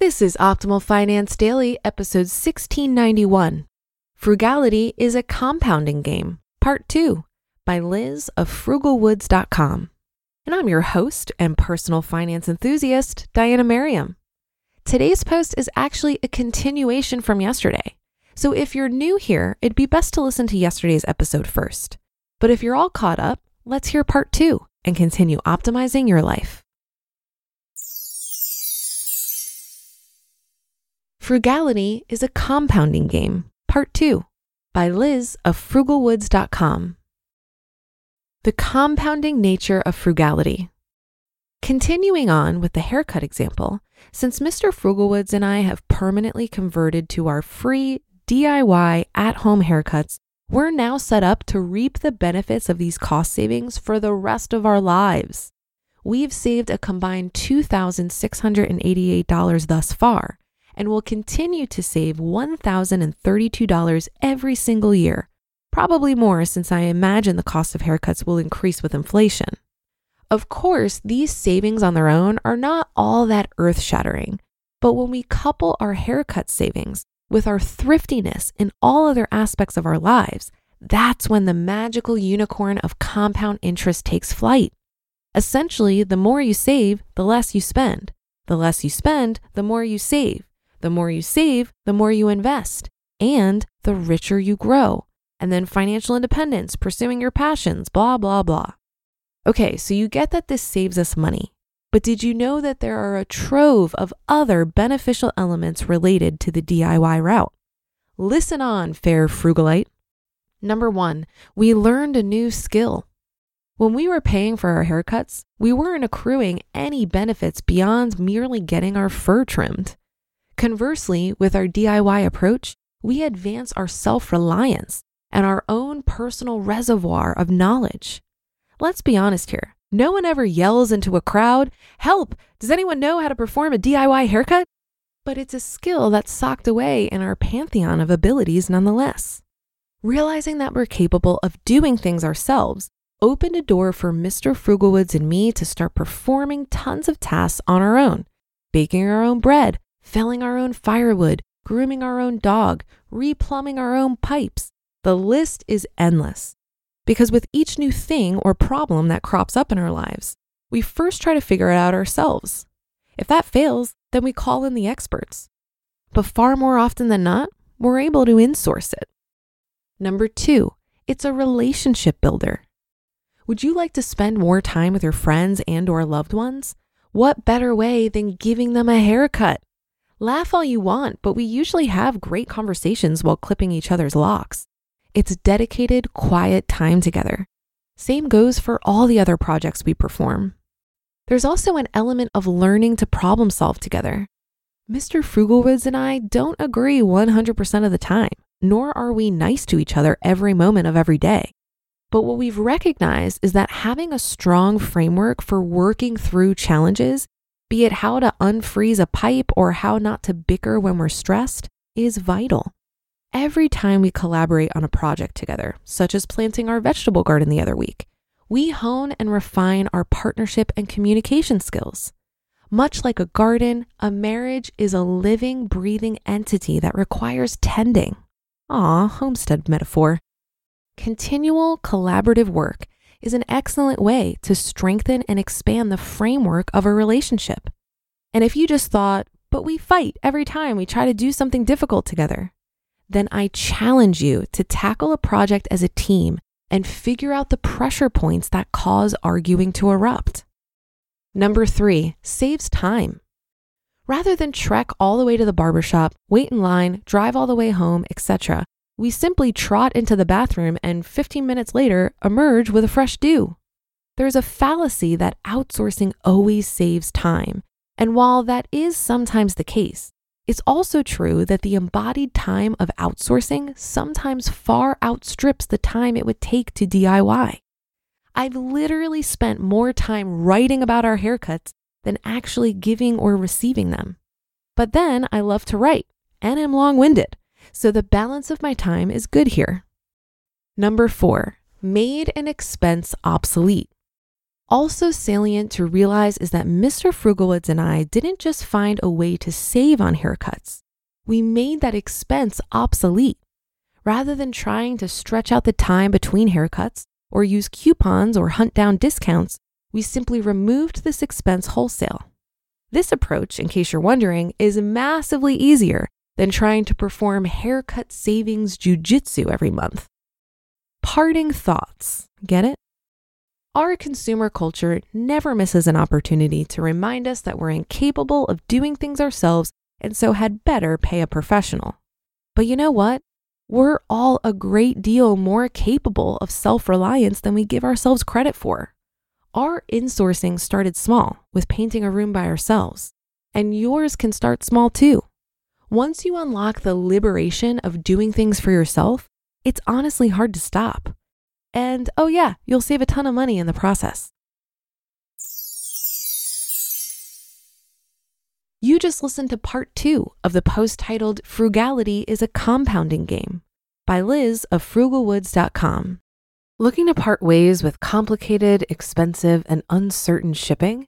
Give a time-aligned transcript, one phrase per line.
[0.00, 3.66] This is Optimal Finance Daily, episode 1691.
[4.14, 7.24] Frugality is a compounding game, part two,
[7.64, 9.90] by Liz of frugalwoods.com.
[10.46, 14.14] And I'm your host and personal finance enthusiast, Diania Merriam.
[14.84, 17.96] Today's post is actually a continuation from yesterday.
[18.36, 21.98] So if you're new here, it'd be best to listen to yesterday's episode first.
[22.38, 26.62] But if you're all caught up, let's hear part two and continue optimizing your life.
[31.28, 34.24] Frugality is a compounding game, part two,
[34.72, 36.96] by Liz of frugalwoods.com.
[38.44, 40.70] The compounding nature of frugality.
[41.60, 44.72] Continuing on with the haircut example, since Mr.
[44.72, 50.96] Frugalwoods and I have permanently converted to our free DIY at home haircuts, we're now
[50.96, 54.80] set up to reap the benefits of these cost savings for the rest of our
[54.80, 55.52] lives.
[56.02, 60.38] We've saved a combined $2,688 thus far
[60.78, 65.28] and will continue to save $1,032 every single year,
[65.72, 69.50] probably more since I imagine the cost of haircuts will increase with inflation.
[70.30, 74.38] Of course, these savings on their own are not all that earth shattering,
[74.80, 79.84] but when we couple our haircut savings with our thriftiness in all other aspects of
[79.84, 84.72] our lives, that's when the magical unicorn of compound interest takes flight.
[85.34, 88.12] Essentially, the more you save, the less you spend.
[88.46, 90.47] The less you spend, the more you save.
[90.80, 92.88] The more you save, the more you invest,
[93.20, 95.06] and the richer you grow.
[95.40, 98.72] And then financial independence, pursuing your passions, blah, blah, blah.
[99.46, 101.52] Okay, so you get that this saves us money.
[101.90, 106.52] But did you know that there are a trove of other beneficial elements related to
[106.52, 107.52] the DIY route?
[108.18, 109.86] Listen on, fair frugalite.
[110.60, 111.24] Number one,
[111.54, 113.06] we learned a new skill.
[113.76, 118.96] When we were paying for our haircuts, we weren't accruing any benefits beyond merely getting
[118.96, 119.96] our fur trimmed.
[120.58, 127.32] Conversely, with our DIY approach, we advance our self reliance and our own personal reservoir
[127.32, 128.20] of knowledge.
[128.80, 129.76] Let's be honest here.
[129.92, 132.34] No one ever yells into a crowd, Help!
[132.58, 134.64] Does anyone know how to perform a DIY haircut?
[135.24, 139.42] But it's a skill that's socked away in our pantheon of abilities nonetheless.
[140.02, 142.88] Realizing that we're capable of doing things ourselves
[143.22, 144.56] opened a door for Mr.
[144.56, 148.26] Frugalwoods and me to start performing tons of tasks on our own,
[148.72, 152.82] baking our own bread, felling our own firewood, grooming our own dog,
[153.12, 154.70] replumbing our own pipes.
[155.04, 156.56] The list is endless.
[157.04, 160.34] Because with each new thing or problem that crops up in our lives,
[160.70, 162.64] we first try to figure it out ourselves.
[163.18, 165.50] If that fails, then we call in the experts.
[166.14, 169.08] But far more often than not, we're able to insource it.
[170.00, 170.72] Number two,
[171.06, 172.62] it's a relationship builder.
[173.46, 176.76] Would you like to spend more time with your friends and or loved ones?
[177.12, 179.60] What better way than giving them a haircut?
[180.20, 184.66] Laugh all you want, but we usually have great conversations while clipping each other's locks.
[185.14, 187.46] It's dedicated, quiet time together.
[187.96, 190.54] Same goes for all the other projects we perform.
[191.28, 194.26] There's also an element of learning to problem solve together.
[194.90, 195.22] Mr.
[195.22, 198.30] Frugalwoods and I don't agree 100% of the time,
[198.60, 201.52] nor are we nice to each other every moment of every day.
[202.10, 207.28] But what we've recognized is that having a strong framework for working through challenges
[207.68, 211.68] be it how to unfreeze a pipe or how not to bicker when we're stressed,
[211.94, 212.72] is vital.
[213.32, 217.60] Every time we collaborate on a project together, such as planting our vegetable garden the
[217.60, 218.06] other week,
[218.48, 222.14] we hone and refine our partnership and communication skills.
[222.70, 228.16] Much like a garden, a marriage is a living, breathing entity that requires tending.
[228.70, 230.20] Aw, homestead metaphor.
[230.96, 232.86] Continual collaborative work
[233.20, 237.70] is an excellent way to strengthen and expand the framework of a relationship.
[238.32, 241.64] And if you just thought, but we fight every time we try to do something
[241.64, 242.52] difficult together,
[243.08, 246.38] then I challenge you to tackle a project as a team
[246.70, 250.44] and figure out the pressure points that cause arguing to erupt.
[251.34, 253.20] Number three, saves time.
[254.06, 257.54] Rather than trek all the way to the barbershop, wait in line, drive all the
[257.54, 258.64] way home, etc.,
[258.98, 263.56] we simply trot into the bathroom and 15 minutes later emerge with a fresh do.
[264.16, 267.62] There's a fallacy that outsourcing always saves time.
[267.96, 270.12] And while that is sometimes the case,
[270.48, 276.26] it's also true that the embodied time of outsourcing sometimes far outstrips the time it
[276.26, 277.60] would take to DIY.
[278.34, 281.72] I've literally spent more time writing about our haircuts
[282.02, 284.16] than actually giving or receiving them.
[284.76, 286.06] But then I love to write
[286.40, 287.36] and am long winded,
[287.78, 289.84] so the balance of my time is good here.
[290.76, 293.88] Number four, made an expense obsolete.
[294.68, 297.12] Also salient to realize is that Mr.
[297.12, 300.80] Frugalwoods and I didn't just find a way to save on haircuts,
[301.24, 303.38] we made that expense obsolete.
[304.04, 308.74] Rather than trying to stretch out the time between haircuts or use coupons or hunt
[308.74, 309.56] down discounts,
[309.92, 312.24] we simply removed this expense wholesale.
[312.90, 316.08] This approach, in case you're wondering, is massively easier
[316.38, 320.06] than trying to perform haircut savings jujitsu every month.
[321.02, 322.26] Parting thoughts.
[322.46, 322.76] Get it?
[323.74, 328.96] Our consumer culture never misses an opportunity to remind us that we're incapable of doing
[328.96, 331.96] things ourselves and so had better pay a professional.
[332.54, 333.20] But you know what?
[333.68, 338.54] We're all a great deal more capable of self reliance than we give ourselves credit
[338.54, 338.94] for.
[339.54, 343.10] Our insourcing started small with painting a room by ourselves,
[343.52, 345.24] and yours can start small too.
[345.90, 349.26] Once you unlock the liberation of doing things for yourself,
[349.64, 351.16] it's honestly hard to stop.
[351.72, 354.30] And oh, yeah, you'll save a ton of money in the process.
[358.82, 363.62] You just listened to part two of the post titled Frugality is a Compounding Game
[364.06, 366.20] by Liz of frugalwoods.com.
[366.78, 371.07] Looking to part ways with complicated, expensive, and uncertain shipping?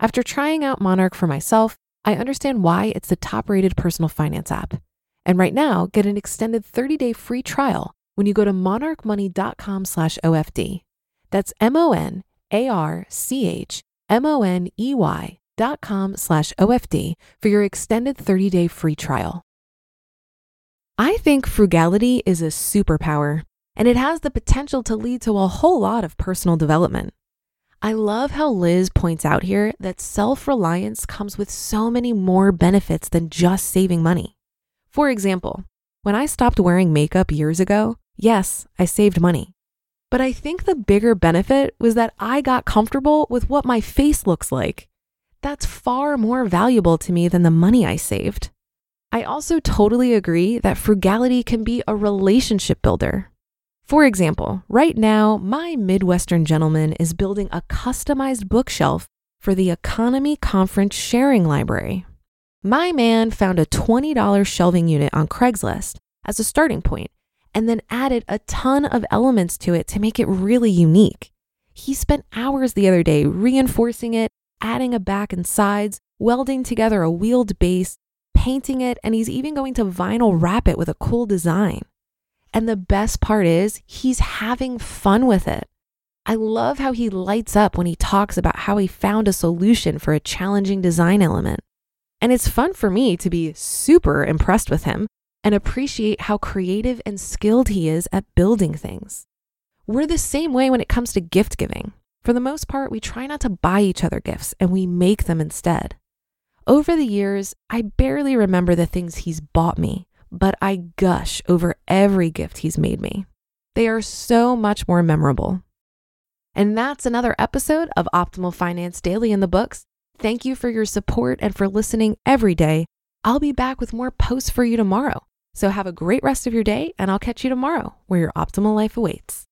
[0.00, 4.80] After trying out Monarch for myself, I understand why it's the top-rated personal finance app.
[5.26, 10.18] And right now, get an extended 30-day free trial when you go to monarchmoney.com slash
[10.24, 10.82] OFD.
[11.30, 16.16] That's M O N A R C H M O N E Y dot com
[16.16, 19.42] slash OFD for your extended 30 day free trial.
[20.96, 23.42] I think frugality is a superpower
[23.76, 27.12] and it has the potential to lead to a whole lot of personal development.
[27.80, 32.50] I love how Liz points out here that self reliance comes with so many more
[32.50, 34.34] benefits than just saving money.
[34.90, 35.64] For example,
[36.02, 39.52] when I stopped wearing makeup years ago, yes, I saved money.
[40.10, 44.26] But I think the bigger benefit was that I got comfortable with what my face
[44.26, 44.88] looks like.
[45.42, 48.50] That's far more valuable to me than the money I saved.
[49.12, 53.30] I also totally agree that frugality can be a relationship builder.
[53.88, 59.08] For example, right now, my Midwestern gentleman is building a customized bookshelf
[59.40, 62.04] for the EconoMe Conference Sharing Library.
[62.62, 67.10] My man found a $20 shelving unit on Craigslist as a starting point
[67.54, 71.32] and then added a ton of elements to it to make it really unique.
[71.72, 74.30] He spent hours the other day reinforcing it,
[74.60, 77.96] adding a back and sides, welding together a wheeled base,
[78.34, 81.80] painting it, and he's even going to vinyl wrap it with a cool design.
[82.52, 85.66] And the best part is, he's having fun with it.
[86.26, 89.98] I love how he lights up when he talks about how he found a solution
[89.98, 91.60] for a challenging design element.
[92.20, 95.06] And it's fun for me to be super impressed with him
[95.44, 99.24] and appreciate how creative and skilled he is at building things.
[99.86, 101.92] We're the same way when it comes to gift giving.
[102.22, 105.24] For the most part, we try not to buy each other gifts and we make
[105.24, 105.96] them instead.
[106.66, 111.76] Over the years, I barely remember the things he's bought me, but I gush over
[111.86, 113.26] every gift he's made me.
[113.74, 115.62] They are so much more memorable.
[116.54, 119.84] And that's another episode of Optimal Finance Daily in the books.
[120.18, 122.86] Thank you for your support and for listening every day.
[123.22, 125.24] I'll be back with more posts for you tomorrow.
[125.54, 128.32] So have a great rest of your day, and I'll catch you tomorrow where your
[128.32, 129.46] optimal life awaits.